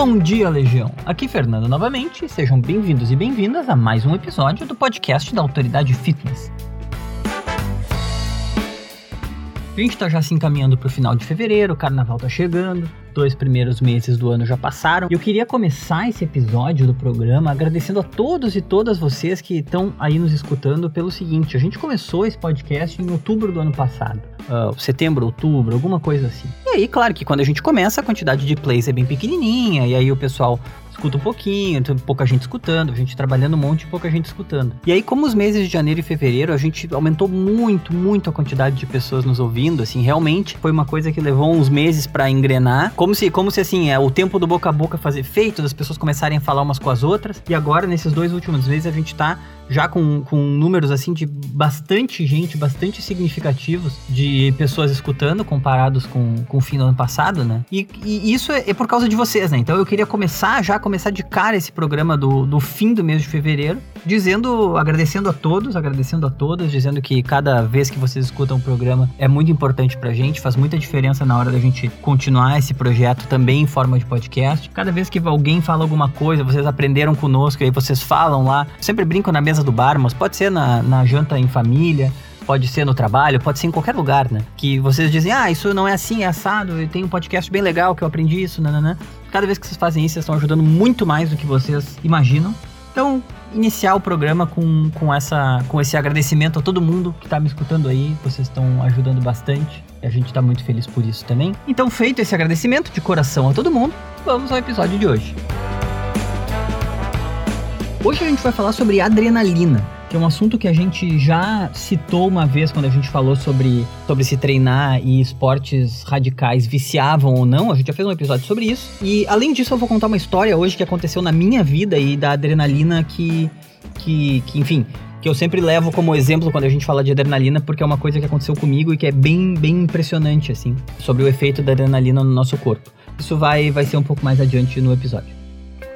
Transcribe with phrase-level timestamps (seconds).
[0.00, 0.94] Bom dia, Legião!
[1.04, 5.92] Aqui Fernando novamente, sejam bem-vindos e bem-vindas a mais um episódio do podcast da Autoridade
[5.92, 6.52] Fitness.
[9.78, 13.32] A gente tá já se encaminhando pro final de fevereiro, o carnaval tá chegando, dois
[13.32, 15.06] primeiros meses do ano já passaram.
[15.08, 19.94] Eu queria começar esse episódio do programa agradecendo a todos e todas vocês que estão
[19.96, 24.20] aí nos escutando pelo seguinte: a gente começou esse podcast em outubro do ano passado.
[24.48, 26.48] Uh, setembro, outubro, alguma coisa assim.
[26.66, 29.86] E aí, claro que quando a gente começa, a quantidade de plays é bem pequenininha,
[29.86, 30.58] e aí o pessoal
[30.98, 34.26] escuta um pouquinho, tem pouca gente escutando, a gente trabalhando um monte e pouca gente
[34.26, 34.74] escutando.
[34.84, 38.32] E aí, como os meses de janeiro e fevereiro, a gente aumentou muito, muito a
[38.32, 42.28] quantidade de pessoas nos ouvindo, assim, realmente foi uma coisa que levou uns meses para
[42.28, 45.62] engrenar, como se, como se assim, é o tempo do boca a boca fazer feito,
[45.62, 47.40] das pessoas começarem a falar umas com as outras.
[47.48, 51.26] E agora, nesses dois últimos meses, a gente tá já com, com números assim de
[51.26, 57.44] bastante gente, bastante significativos de pessoas escutando comparados com, com o fim do ano passado,
[57.44, 57.64] né?
[57.70, 59.58] E, e isso é, é, por causa de vocês, né?
[59.58, 63.22] Então eu queria começar já, começar de cara esse programa do, do fim do mês
[63.22, 68.26] de fevereiro, dizendo, agradecendo a todos, agradecendo a todas, dizendo que cada vez que vocês
[68.26, 71.88] escutam o programa é muito importante pra gente, faz muita diferença na hora da gente
[72.02, 74.68] continuar esse projeto também em forma de podcast.
[74.70, 79.04] Cada vez que alguém fala alguma coisa, vocês aprenderam conosco, aí vocês falam lá, sempre
[79.04, 82.12] brinco na mesa do bar, mas pode ser na, na janta em família,
[82.48, 84.40] pode ser no trabalho, pode ser em qualquer lugar, né?
[84.56, 87.60] Que vocês dizem, ah, isso não é assim, é assado, eu tenho um podcast bem
[87.60, 88.96] legal que eu aprendi isso, nananã.
[89.30, 92.54] Cada vez que vocês fazem isso, vocês estão ajudando muito mais do que vocês imaginam.
[92.98, 93.22] Então,
[93.54, 97.46] iniciar o programa com, com, essa, com esse agradecimento a todo mundo que está me
[97.46, 99.84] escutando aí, vocês estão ajudando bastante.
[100.02, 101.54] E a gente está muito feliz por isso também.
[101.68, 105.32] Então, feito esse agradecimento de coração a todo mundo, vamos ao episódio de hoje.
[108.02, 111.70] Hoje a gente vai falar sobre adrenalina, que é um assunto que a gente já
[111.74, 117.34] citou uma vez quando a gente falou sobre, sobre se treinar e esportes radicais viciavam
[117.34, 117.70] ou não.
[117.70, 119.04] A gente já fez um episódio sobre isso.
[119.04, 122.16] E além disso, eu vou contar uma história hoje que aconteceu na minha vida e
[122.16, 123.50] da adrenalina que,
[123.96, 124.86] que, que enfim,
[125.20, 127.98] que eu sempre levo como exemplo quando a gente fala de adrenalina, porque é uma
[127.98, 131.72] coisa que aconteceu comigo e que é bem, bem impressionante, assim, sobre o efeito da
[131.72, 132.90] adrenalina no nosso corpo.
[133.18, 135.37] Isso vai, vai ser um pouco mais adiante no episódio.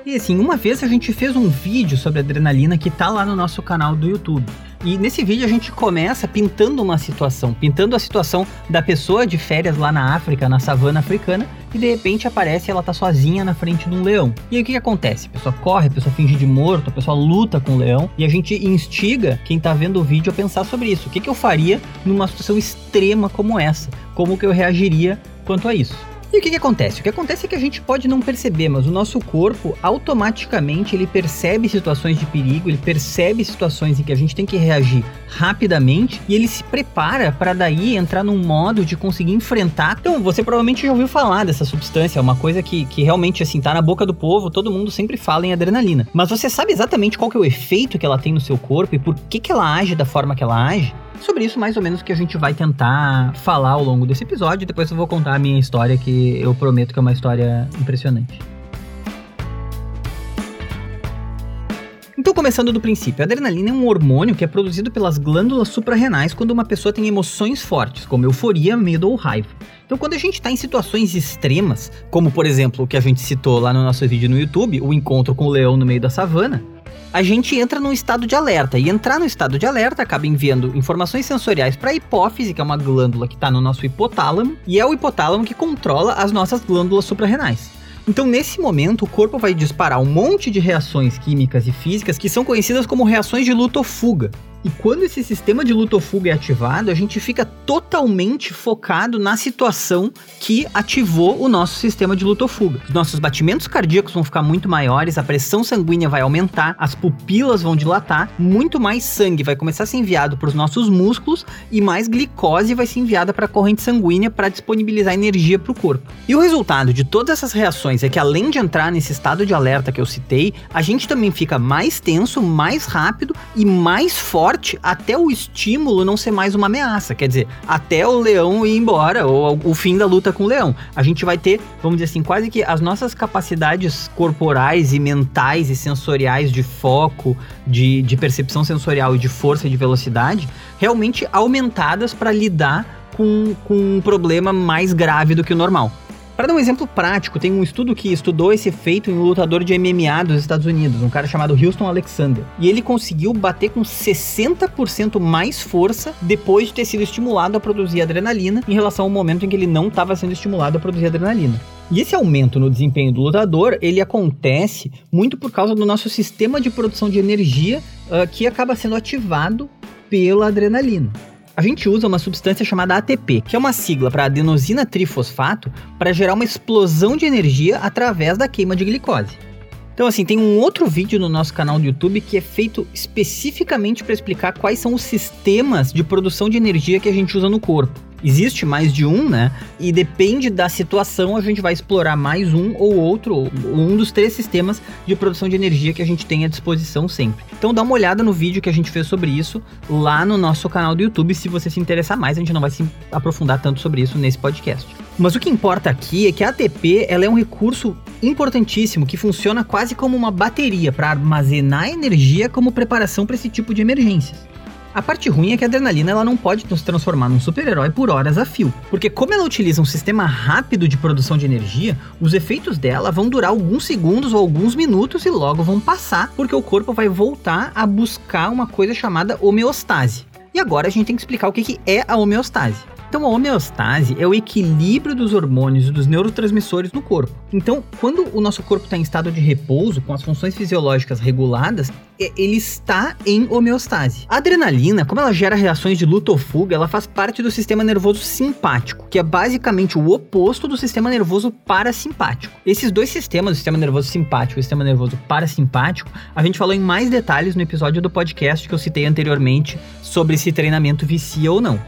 [0.04, 3.36] E assim, uma vez a gente fez um vídeo sobre adrenalina que tá lá no
[3.36, 4.44] nosso canal do YouTube.
[4.84, 9.38] E nesse vídeo a gente começa pintando uma situação, pintando a situação da pessoa de
[9.38, 13.54] férias lá na África, na savana africana, e de repente aparece ela tá sozinha na
[13.54, 14.34] frente de um leão.
[14.50, 15.28] E aí o que, que acontece?
[15.28, 18.24] A pessoa corre, a pessoa finge de morto, a pessoa luta com o leão, e
[18.24, 21.08] a gente instiga quem tá vendo o vídeo a pensar sobre isso.
[21.08, 23.88] O que, que eu faria numa situação extrema como essa?
[24.16, 26.11] Como que eu reagiria quanto a isso?
[26.32, 27.00] E o que, que acontece?
[27.00, 30.97] O que acontece é que a gente pode não perceber, mas o nosso corpo automaticamente
[30.97, 35.04] ele percebe situações de perigo, ele percebe situações em que a gente tem que reagir
[35.28, 39.98] rapidamente e ele se prepara para daí entrar num modo de conseguir enfrentar.
[40.00, 43.60] Então, você provavelmente já ouviu falar dessa substância, é uma coisa que, que realmente assim
[43.60, 46.09] tá na boca do povo, todo mundo sempre fala em adrenalina.
[46.15, 48.94] Mas você sabe exatamente qual que é o efeito que ela tem no seu corpo
[48.94, 50.94] e por que, que ela age da forma que ela age?
[51.22, 54.66] Sobre isso mais ou menos que a gente vai tentar falar ao longo desse episódio.
[54.66, 58.38] Depois eu vou contar a minha história, que eu prometo que é uma história impressionante.
[62.22, 66.33] Então, começando do princípio, a adrenalina é um hormônio que é produzido pelas glândulas suprarrenais
[66.33, 69.49] quando uma pessoa tem emoções fortes, como euforia, medo ou raiva.
[69.84, 73.21] Então, quando a gente está em situações extremas, como por exemplo o que a gente
[73.21, 76.09] citou lá no nosso vídeo no YouTube, o encontro com o leão no meio da
[76.09, 76.62] savana,
[77.12, 78.78] a gente entra num estado de alerta.
[78.78, 82.64] E entrar no estado de alerta acaba enviando informações sensoriais para a hipófise, que é
[82.64, 86.64] uma glândula que está no nosso hipotálamo, e é o hipotálamo que controla as nossas
[86.64, 87.70] glândulas suprarrenais.
[88.08, 92.28] Então, nesse momento, o corpo vai disparar um monte de reações químicas e físicas que
[92.28, 94.30] são conhecidas como reações de luta ou fuga.
[94.64, 99.18] E quando esse sistema de luta ou fuga é ativado, a gente fica totalmente focado
[99.18, 102.80] na situação que ativou o nosso sistema de luta ou fuga.
[102.86, 107.60] Os nossos batimentos cardíacos vão ficar muito maiores, a pressão sanguínea vai aumentar, as pupilas
[107.60, 111.80] vão dilatar, muito mais sangue vai começar a ser enviado para os nossos músculos e
[111.80, 116.06] mais glicose vai ser enviada para a corrente sanguínea para disponibilizar energia para o corpo.
[116.28, 119.53] E o resultado de todas essas reações é que além de entrar nesse estado de
[119.53, 124.52] alerta que eu citei, a gente também fica mais tenso, mais rápido e mais forte
[124.53, 127.15] forte até o estímulo não ser mais uma ameaça.
[127.15, 130.75] Quer dizer, até o leão ir embora, ou o fim da luta com o leão.
[130.95, 135.71] A gente vai ter, vamos dizer assim, quase que as nossas capacidades corporais e mentais
[135.71, 137.34] e sensoriais de foco,
[137.66, 140.47] de, de percepção sensorial e de força e de velocidade
[140.78, 142.84] realmente aumentadas para lidar
[143.16, 145.91] com, com um problema mais grave do que o normal.
[146.36, 149.62] Para dar um exemplo prático, tem um estudo que estudou esse efeito em um lutador
[149.62, 152.42] de MMA dos Estados Unidos, um cara chamado Houston Alexander.
[152.58, 158.00] E ele conseguiu bater com 60% mais força depois de ter sido estimulado a produzir
[158.00, 161.60] adrenalina em relação ao momento em que ele não estava sendo estimulado a produzir adrenalina.
[161.90, 166.58] E esse aumento no desempenho do lutador, ele acontece muito por causa do nosso sistema
[166.58, 169.68] de produção de energia uh, que acaba sendo ativado
[170.08, 171.12] pela adrenalina.
[171.54, 176.13] A gente usa uma substância chamada ATP, que é uma sigla para adenosina trifosfato, para
[176.13, 179.37] gerar uma explosão de energia através da queima de glicose.
[179.93, 184.03] Então, assim, tem um outro vídeo no nosso canal do YouTube que é feito especificamente
[184.03, 187.60] para explicar quais são os sistemas de produção de energia que a gente usa no
[187.60, 188.01] corpo.
[188.24, 189.51] Existe mais de um, né?
[189.80, 194.33] E depende da situação, a gente vai explorar mais um ou outro, um dos três
[194.33, 197.45] sistemas de produção de energia que a gente tem à disposição sempre.
[197.53, 200.69] Então dá uma olhada no vídeo que a gente fez sobre isso lá no nosso
[200.69, 203.80] canal do YouTube, se você se interessar mais, a gente não vai se aprofundar tanto
[203.80, 204.86] sobre isso nesse podcast.
[205.18, 209.16] Mas o que importa aqui é que a ATP ela é um recurso importantíssimo que
[209.16, 214.52] funciona quase como uma bateria para armazenar energia como preparação para esse tipo de emergências.
[214.94, 218.10] A parte ruim é que a adrenalina ela não pode se transformar num super-herói por
[218.10, 222.34] horas a fio, porque como ela utiliza um sistema rápido de produção de energia, os
[222.34, 226.60] efeitos dela vão durar alguns segundos ou alguns minutos e logo vão passar, porque o
[226.60, 230.27] corpo vai voltar a buscar uma coisa chamada homeostase.
[230.54, 232.77] E agora a gente tem que explicar o que é a homeostase.
[233.12, 237.30] Então, a homeostase é o equilíbrio dos hormônios e dos neurotransmissores no corpo.
[237.53, 241.92] Então, quando o nosso corpo está em estado de repouso, com as funções fisiológicas reguladas,
[242.18, 244.24] ele está em homeostase.
[244.30, 247.84] A adrenalina, como ela gera reações de luta ou fuga, ela faz parte do sistema
[247.84, 252.58] nervoso simpático, que é basicamente o oposto do sistema nervoso parasimpático.
[252.65, 256.73] Esses dois sistemas, o sistema nervoso simpático e o sistema nervoso parasimpático, a gente falou
[256.73, 261.52] em mais detalhes no episódio do podcast que eu citei anteriormente sobre se treinamento vicia
[261.52, 261.78] ou não.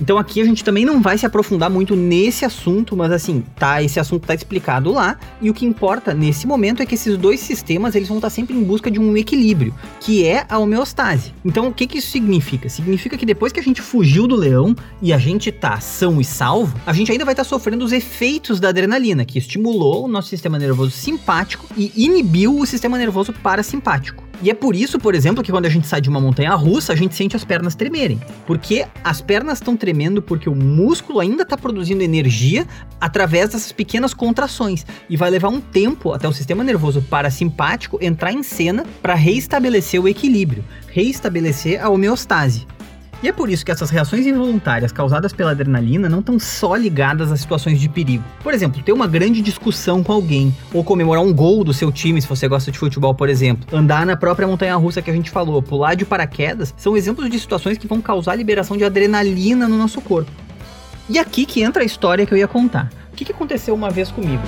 [0.00, 3.82] Então aqui a gente também não vai se aprofundar muito nesse assunto, mas assim, tá,
[3.82, 7.40] esse assunto tá explicado lá, e o que importa nesse momento é que esses dois
[7.40, 11.32] sistemas, eles vão estar sempre em busca de um equilíbrio, que é a homeostase.
[11.44, 12.68] Então o que que isso significa?
[12.68, 16.24] Significa que depois que a gente fugiu do leão e a gente tá são e
[16.24, 20.28] salvo, a gente ainda vai estar sofrendo os efeitos da adrenalina, que estimulou o nosso
[20.28, 24.24] sistema nervoso simpático e inibiu o sistema nervoso parasimpático.
[24.44, 26.92] E é por isso, por exemplo, que quando a gente sai de uma montanha russa,
[26.92, 28.20] a gente sente as pernas tremerem.
[28.46, 32.66] Porque as pernas estão tremendo porque o músculo ainda está produzindo energia
[33.00, 34.84] através dessas pequenas contrações.
[35.08, 39.98] E vai levar um tempo até o sistema nervoso parasimpático entrar em cena para reestabelecer
[39.98, 42.66] o equilíbrio, reestabelecer a homeostase.
[43.24, 47.32] E é por isso que essas reações involuntárias causadas pela adrenalina não estão só ligadas
[47.32, 48.22] a situações de perigo.
[48.42, 52.20] Por exemplo, ter uma grande discussão com alguém, ou comemorar um gol do seu time,
[52.20, 53.66] se você gosta de futebol, por exemplo.
[53.74, 57.40] Andar na própria montanha russa que a gente falou, pular de paraquedas, são exemplos de
[57.40, 60.30] situações que vão causar liberação de adrenalina no nosso corpo.
[61.08, 62.90] E aqui que entra a história que eu ia contar.
[63.10, 64.42] O que aconteceu uma vez comigo?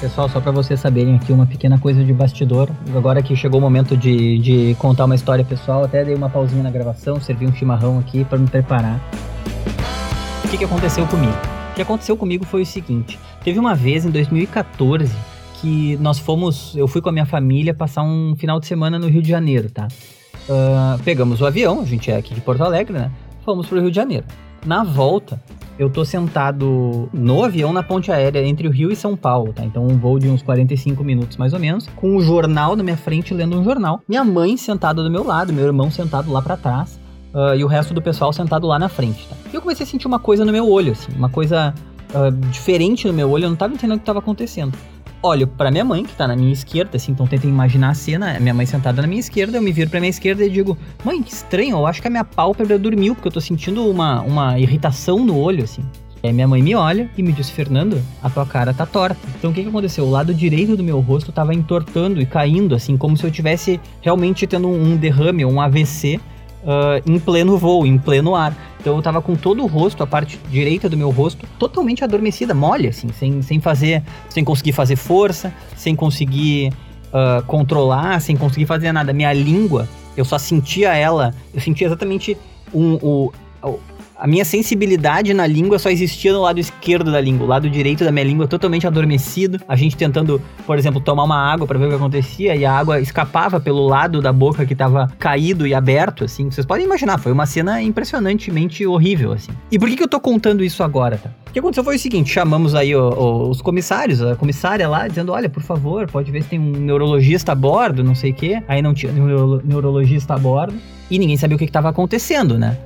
[0.00, 2.70] Pessoal, só para vocês saberem aqui uma pequena coisa de bastidor.
[2.96, 6.62] Agora que chegou o momento de, de contar uma história pessoal, até dei uma pausinha
[6.62, 8.98] na gravação, servi um chimarrão aqui para me preparar.
[10.42, 11.36] O que, que aconteceu comigo?
[11.72, 15.14] O que aconteceu comigo foi o seguinte: teve uma vez em 2014
[15.60, 19.06] que nós fomos, eu fui com a minha família passar um final de semana no
[19.06, 19.86] Rio de Janeiro, tá?
[20.48, 23.10] Uh, pegamos o avião, a gente é aqui de Porto Alegre, né?
[23.44, 24.24] Fomos pro Rio de Janeiro.
[24.64, 25.38] Na volta,
[25.80, 29.64] eu tô sentado no avião na ponte aérea entre o Rio e São Paulo, tá?
[29.64, 32.98] Então um voo de uns 45 minutos mais ou menos, com um jornal na minha
[32.98, 34.02] frente lendo um jornal.
[34.06, 37.00] Minha mãe sentada do meu lado, meu irmão sentado lá para trás.
[37.32, 39.36] Uh, e o resto do pessoal sentado lá na frente, tá?
[39.50, 41.72] E eu comecei a sentir uma coisa no meu olho, assim, uma coisa
[42.12, 44.76] uh, diferente no meu olho, eu não tava entendendo o que tava acontecendo
[45.22, 48.38] olho para minha mãe, que tá na minha esquerda, assim, então tentem imaginar a cena,
[48.40, 51.22] minha mãe sentada na minha esquerda, eu me viro pra minha esquerda e digo, mãe,
[51.22, 54.58] que estranho, eu acho que a minha pálpebra dormiu, porque eu tô sentindo uma, uma
[54.58, 55.82] irritação no olho, assim.
[56.22, 59.16] Aí minha mãe me olha e me diz, Fernando, a tua cara tá torta.
[59.38, 60.04] Então o que que aconteceu?
[60.04, 63.80] O lado direito do meu rosto tava entortando e caindo, assim, como se eu tivesse
[64.02, 66.20] realmente tendo um derrame, um AVC,
[66.64, 68.56] uh, em pleno voo, em pleno ar.
[68.80, 72.54] Então eu tava com todo o rosto, a parte direita do meu rosto, totalmente adormecida,
[72.54, 76.72] mole, assim, sem, sem fazer, sem conseguir fazer força, sem conseguir
[77.08, 79.12] uh, controlar, sem conseguir fazer nada.
[79.12, 79.86] Minha língua,
[80.16, 82.36] eu só sentia ela, eu sentia exatamente
[82.72, 83.32] um, o,
[84.20, 87.46] a minha sensibilidade na língua só existia no lado esquerdo da língua.
[87.46, 89.58] O lado direito da minha língua totalmente adormecido.
[89.66, 92.72] A gente tentando, por exemplo, tomar uma água para ver o que acontecia e a
[92.72, 96.50] água escapava pelo lado da boca que tava caído e aberto, assim.
[96.50, 99.52] Vocês podem imaginar, foi uma cena impressionantemente horrível, assim.
[99.72, 101.30] E por que, que eu tô contando isso agora, tá?
[101.48, 105.08] O que aconteceu foi o seguinte: chamamos aí o, o, os comissários, a comissária lá,
[105.08, 108.34] dizendo: olha, por favor, pode ver se tem um neurologista a bordo, não sei o
[108.34, 108.62] quê.
[108.68, 110.74] Aí não tinha neuro, neurologista a bordo.
[111.10, 112.76] E ninguém sabia o que estava acontecendo, né?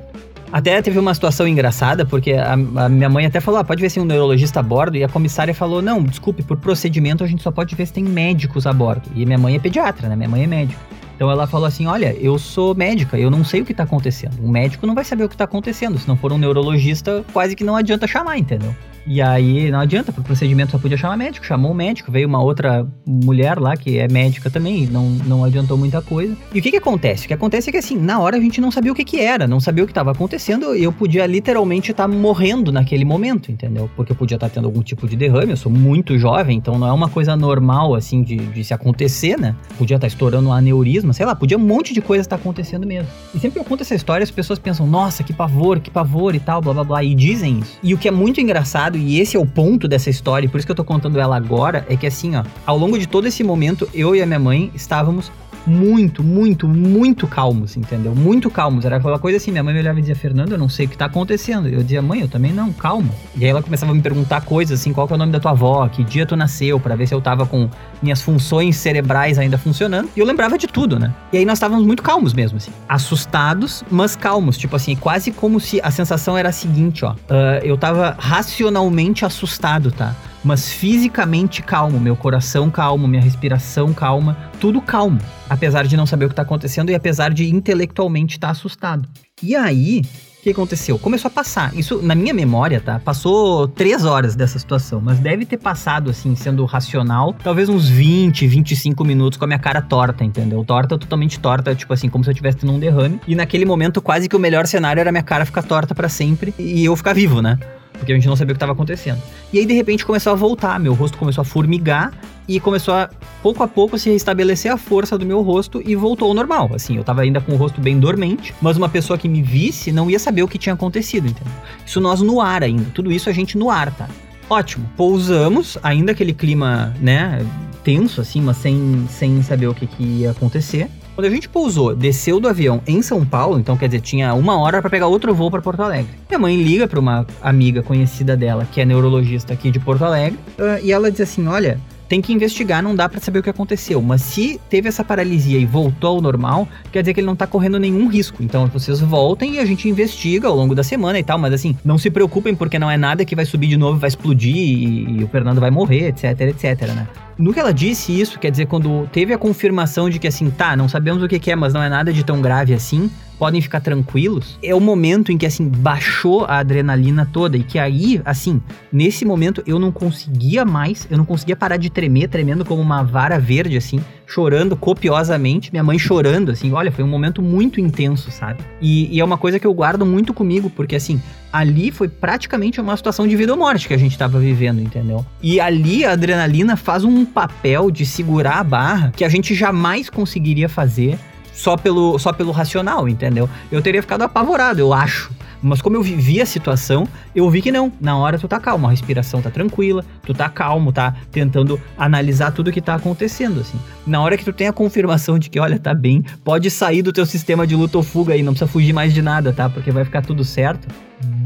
[0.54, 3.88] Até teve uma situação engraçada, porque a, a minha mãe até falou: ah, pode ver
[3.88, 4.96] se tem um neurologista a bordo.
[4.96, 8.04] E a comissária falou: não, desculpe, por procedimento a gente só pode ver se tem
[8.04, 9.02] médicos a bordo.
[9.16, 10.14] E minha mãe é pediatra, né?
[10.14, 10.80] Minha mãe é médica.
[11.16, 14.40] Então ela falou assim: Olha, eu sou médica, eu não sei o que tá acontecendo.
[14.40, 15.98] Um médico não vai saber o que tá acontecendo.
[15.98, 18.72] Se não for um neurologista, quase que não adianta chamar, entendeu?
[19.06, 22.42] E aí não adianta, pro procedimento só podia chamar médico, chamou o médico, veio uma
[22.42, 26.36] outra mulher lá que é médica também, não, não adiantou muita coisa.
[26.52, 27.24] E o que que acontece?
[27.24, 29.20] O que acontece é que assim, na hora a gente não sabia o que que
[29.20, 33.04] era, não sabia o que estava acontecendo, e eu podia literalmente estar tá morrendo naquele
[33.04, 33.90] momento, entendeu?
[33.94, 36.78] Porque eu podia estar tá tendo algum tipo de derrame, eu sou muito jovem, então
[36.78, 39.54] não é uma coisa normal assim de, de se acontecer, né?
[39.76, 42.40] Podia estar tá estourando um aneurisma, sei lá, podia um monte de coisa estar tá
[42.40, 43.08] acontecendo mesmo.
[43.34, 46.34] E sempre que eu conto essa história, as pessoas pensam, nossa, que pavor, que pavor
[46.34, 47.78] e tal, blá blá blá, e dizem isso.
[47.82, 50.58] E o que é muito engraçado, e esse é o ponto dessa história, e por
[50.58, 53.26] isso que eu tô contando ela agora, é que assim, ó, ao longo de todo
[53.26, 55.30] esse momento, eu e a minha mãe estávamos
[55.66, 58.14] muito, muito, muito calmos, entendeu?
[58.14, 58.84] Muito calmos.
[58.84, 60.88] Era aquela coisa assim, minha mãe me olhava e dizia, Fernando, eu não sei o
[60.88, 61.68] que tá acontecendo.
[61.68, 63.10] Eu dizia, mãe, eu também não, calma.
[63.36, 65.40] E aí ela começava a me perguntar coisas assim, qual que é o nome da
[65.40, 67.68] tua avó, que dia tu nasceu, para ver se eu tava com
[68.02, 70.08] minhas funções cerebrais ainda funcionando.
[70.16, 71.12] E eu lembrava de tudo, né?
[71.32, 72.70] E aí nós estávamos muito calmos mesmo, assim.
[72.88, 74.58] Assustados, mas calmos.
[74.58, 77.12] Tipo assim, quase como se a sensação era a seguinte, ó.
[77.12, 77.16] Uh,
[77.62, 80.14] eu tava racionalmente assustado, tá?
[80.44, 86.26] Mas fisicamente calmo, meu coração calmo, minha respiração calma, tudo calmo, apesar de não saber
[86.26, 89.08] o que está acontecendo e apesar de intelectualmente estar tá assustado.
[89.42, 90.02] E aí,
[90.38, 90.98] o que aconteceu?
[90.98, 91.74] Começou a passar.
[91.74, 93.00] Isso, na minha memória, tá?
[93.00, 98.46] Passou três horas dessa situação, mas deve ter passado, assim, sendo racional, talvez uns 20,
[98.46, 100.62] 25 minutos com a minha cara torta, entendeu?
[100.64, 103.18] Torta, totalmente torta, tipo assim, como se eu tivesse tendo um derrame.
[103.26, 106.54] E naquele momento, quase que o melhor cenário era minha cara ficar torta para sempre
[106.58, 107.58] e eu ficar vivo, né?
[108.04, 109.20] Porque a gente não sabia o que estava acontecendo.
[109.52, 112.12] E aí, de repente, começou a voltar, meu rosto começou a formigar
[112.46, 113.08] e começou a,
[113.42, 116.70] pouco a pouco, se restabelecer a força do meu rosto e voltou ao normal.
[116.74, 119.90] Assim, eu tava ainda com o rosto bem dormente, mas uma pessoa que me visse
[119.90, 121.52] não ia saber o que tinha acontecido, entendeu?
[121.84, 124.08] Isso nós no ar ainda, tudo isso a gente no ar, tá?
[124.48, 127.44] Ótimo, pousamos, ainda aquele clima, né,
[127.82, 130.90] tenso, assim, mas sem, sem saber o que, que ia acontecer.
[131.14, 134.58] Quando a gente pousou, desceu do avião em São Paulo, então quer dizer, tinha uma
[134.58, 136.10] hora para pegar outro voo para Porto Alegre.
[136.28, 140.38] Minha mãe liga para uma amiga conhecida dela, que é neurologista aqui de Porto Alegre,
[140.58, 143.50] uh, e ela diz assim: Olha, tem que investigar, não dá para saber o que
[143.50, 144.00] aconteceu.
[144.02, 147.46] Mas se teve essa paralisia e voltou ao normal, quer dizer que ele não tá
[147.46, 148.42] correndo nenhum risco.
[148.42, 151.38] Então vocês voltem e a gente investiga ao longo da semana e tal.
[151.38, 154.08] Mas assim, não se preocupem porque não é nada que vai subir de novo, vai
[154.08, 157.08] explodir e, e o Fernando vai morrer, etc, etc, né?
[157.36, 160.76] No que ela disse isso, quer dizer, quando teve a confirmação de que assim, tá,
[160.76, 163.60] não sabemos o que, que é, mas não é nada de tão grave assim, podem
[163.60, 168.20] ficar tranquilos, é o momento em que, assim, baixou a adrenalina toda e que aí,
[168.24, 168.60] assim,
[168.92, 173.02] nesse momento eu não conseguia mais, eu não conseguia parar de tremer, tremendo como uma
[173.02, 178.30] vara verde, assim, chorando copiosamente, minha mãe chorando, assim, olha, foi um momento muito intenso,
[178.30, 178.60] sabe?
[178.80, 181.20] E, e é uma coisa que eu guardo muito comigo, porque, assim,
[181.52, 185.24] ali foi praticamente uma situação de vida ou morte que a gente estava vivendo, entendeu?
[185.42, 190.10] E ali a adrenalina faz um papel de segurar a barra que a gente jamais
[190.10, 191.18] conseguiria fazer
[191.54, 193.48] só pelo, só pelo racional, entendeu?
[193.70, 195.30] Eu teria ficado apavorado, eu acho.
[195.62, 197.90] Mas como eu vivi a situação, eu vi que não.
[197.98, 202.52] Na hora tu tá calmo, a respiração tá tranquila, tu tá calmo, tá tentando analisar
[202.52, 203.78] tudo que tá acontecendo, assim.
[204.06, 207.14] Na hora que tu tem a confirmação de que, olha, tá bem, pode sair do
[207.14, 209.70] teu sistema de luta ou fuga aí, não precisa fugir mais de nada, tá?
[209.70, 210.86] Porque vai ficar tudo certo.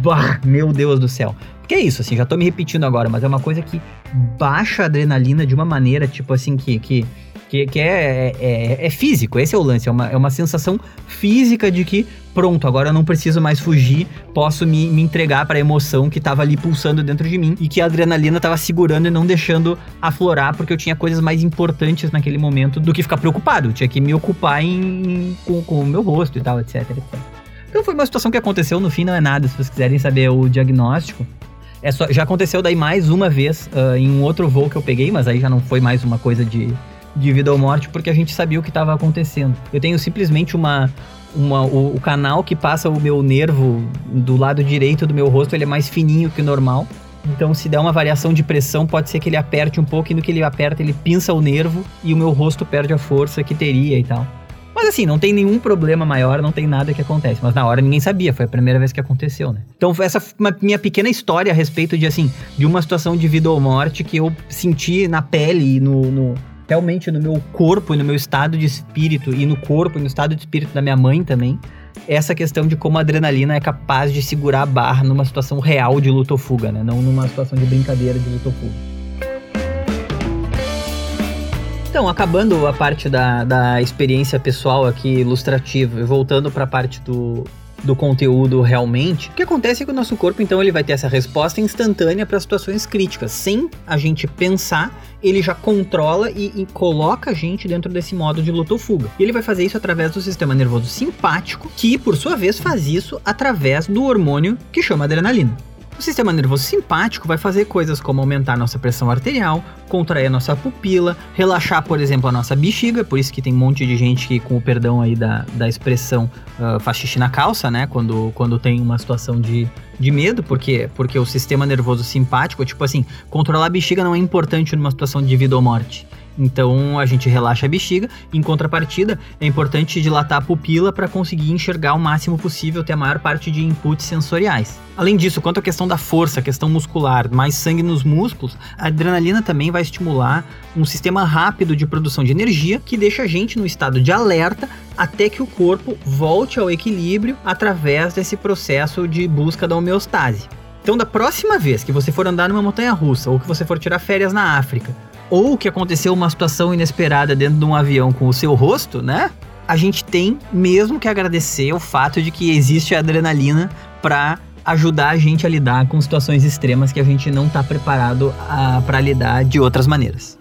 [0.02, 1.36] Bah, meu Deus do céu.
[1.68, 3.80] Que é isso, assim, já tô me repetindo agora, mas é uma coisa que
[4.38, 7.06] baixa a adrenalina de uma maneira, tipo assim, que, que
[7.48, 10.78] que, que é, é, é, físico, esse é o lance, é uma, é uma sensação
[11.06, 15.56] física de que, pronto, agora eu não preciso mais fugir, posso me, me entregar para
[15.56, 19.06] a emoção que estava ali pulsando dentro de mim e que a adrenalina estava segurando
[19.06, 23.16] e não deixando aflorar, porque eu tinha coisas mais importantes naquele momento do que ficar
[23.16, 26.76] preocupado, eu tinha que me ocupar em, com, com o meu rosto e tal, etc,
[26.90, 27.02] etc.
[27.70, 30.30] Então foi uma situação que aconteceu, no fim não é nada, se vocês quiserem saber
[30.30, 31.26] o diagnóstico.
[31.82, 34.82] É só, já aconteceu daí mais uma vez uh, em um outro voo que eu
[34.82, 36.74] peguei, mas aí já não foi mais uma coisa de
[37.18, 39.56] de vida ou morte porque a gente sabia o que estava acontecendo.
[39.72, 40.90] Eu tenho simplesmente uma,
[41.34, 45.54] uma o, o, canal que passa o meu nervo do lado direito do meu rosto,
[45.54, 46.86] ele é mais fininho que o normal.
[47.26, 50.14] Então, se der uma variação de pressão, pode ser que ele aperte um pouco e
[50.14, 53.42] no que ele aperta, ele pinça o nervo e o meu rosto perde a força
[53.42, 54.26] que teria e tal.
[54.74, 57.40] Mas assim, não tem nenhum problema maior, não tem nada que acontece.
[57.42, 59.60] Mas na hora ninguém sabia, foi a primeira vez que aconteceu, né?
[59.76, 63.50] Então, essa uma minha pequena história a respeito de, assim, de uma situação de vida
[63.50, 66.34] ou morte que eu senti na pele e no, no
[66.68, 70.06] realmente no meu corpo e no meu estado de espírito e no corpo e no
[70.06, 71.58] estado de espírito da minha mãe também,
[72.06, 76.00] essa questão de como a adrenalina é capaz de segurar a barra numa situação real
[76.00, 76.82] de luta ou fuga, né?
[76.84, 78.98] Não numa situação de brincadeira de luta ou fuga.
[81.88, 87.00] Então, acabando a parte da, da experiência pessoal aqui ilustrativa e voltando para a parte
[87.00, 87.44] do,
[87.82, 90.92] do conteúdo realmente, o que acontece é que o nosso corpo, então, ele vai ter
[90.92, 93.32] essa resposta instantânea para situações críticas.
[93.32, 98.42] Sem a gente pensar, ele já controla e, e, coloca a gente dentro desse modo
[98.42, 99.10] de luta ou fuga.
[99.18, 102.86] E ele vai fazer isso através do sistema nervoso simpático, que, por sua vez, faz
[102.86, 105.56] isso através do hormônio que chama adrenalina.
[105.98, 110.54] O sistema nervoso simpático vai fazer coisas como aumentar nossa pressão arterial, contrair a nossa
[110.54, 114.28] pupila, relaxar, por exemplo, a nossa bexiga, por isso que tem um monte de gente
[114.28, 117.88] que, com o perdão aí da, da expressão, uh, faz xixi na calça, né?
[117.88, 122.84] Quando, quando tem uma situação de, de medo, porque, porque o sistema nervoso simpático, tipo
[122.84, 126.06] assim, controlar a bexiga não é importante numa situação de vida ou morte.
[126.38, 128.08] Então a gente relaxa a bexiga.
[128.32, 132.96] Em contrapartida, é importante dilatar a pupila para conseguir enxergar o máximo possível, ter a
[132.96, 134.78] maior parte de inputs sensoriais.
[134.96, 139.42] Além disso, quanto à questão da força, questão muscular, mais sangue nos músculos, a adrenalina
[139.42, 140.44] também vai estimular
[140.76, 144.68] um sistema rápido de produção de energia que deixa a gente no estado de alerta
[144.96, 150.48] até que o corpo volte ao equilíbrio através desse processo de busca da homeostase.
[150.82, 153.78] Então, da próxima vez que você for andar numa montanha russa ou que você for
[153.78, 154.94] tirar férias na África
[155.30, 159.30] ou que aconteceu uma situação inesperada dentro de um avião com o seu rosto, né?
[159.66, 163.70] A gente tem mesmo que agradecer o fato de que existe a adrenalina
[164.00, 168.34] para ajudar a gente a lidar com situações extremas que a gente não está preparado
[168.86, 170.37] para lidar de outras maneiras.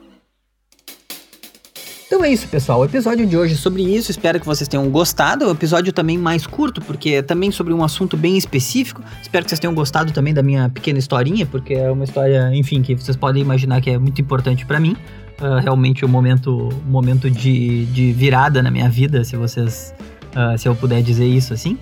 [2.08, 2.80] Então é isso, pessoal.
[2.80, 4.10] O episódio de hoje é sobre isso.
[4.10, 5.44] Espero que vocês tenham gostado.
[5.44, 9.04] É um episódio também mais curto, porque é também sobre um assunto bem específico.
[9.22, 12.82] Espero que vocês tenham gostado também da minha pequena historinha, porque é uma história, enfim,
[12.82, 14.96] que vocês podem imaginar que é muito importante para mim.
[15.42, 19.94] Uh, realmente um momento, um momento de, de virada na minha vida, se vocês,
[20.32, 21.78] uh, se eu puder dizer isso assim.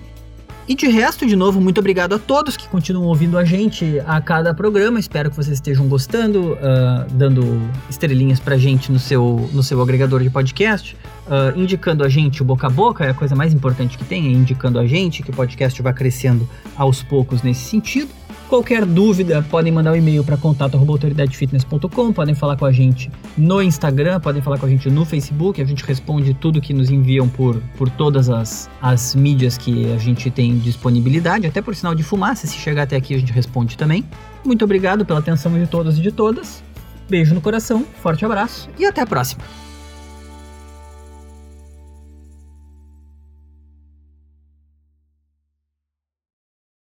[0.68, 4.20] E de resto, de novo, muito obrigado a todos que continuam ouvindo a gente a
[4.20, 4.98] cada programa.
[4.98, 10.24] Espero que vocês estejam gostando, uh, dando estrelinhas pra gente no seu, no seu agregador
[10.24, 10.96] de podcast,
[11.28, 14.26] uh, indicando a gente o boca a boca, é a coisa mais importante que tem,
[14.26, 18.10] é indicando a gente que o podcast vai crescendo aos poucos nesse sentido.
[18.48, 24.20] Qualquer dúvida, podem mandar um e-mail para contato@autoridadefitness.com, podem falar com a gente no Instagram,
[24.20, 27.60] podem falar com a gente no Facebook, a gente responde tudo que nos enviam por,
[27.76, 32.46] por todas as, as mídias que a gente tem disponibilidade, até por sinal de fumaça,
[32.46, 34.04] se chegar até aqui a gente responde também.
[34.44, 36.62] Muito obrigado pela atenção de todos e de todas.
[37.10, 39.42] Beijo no coração, forte abraço e até a próxima.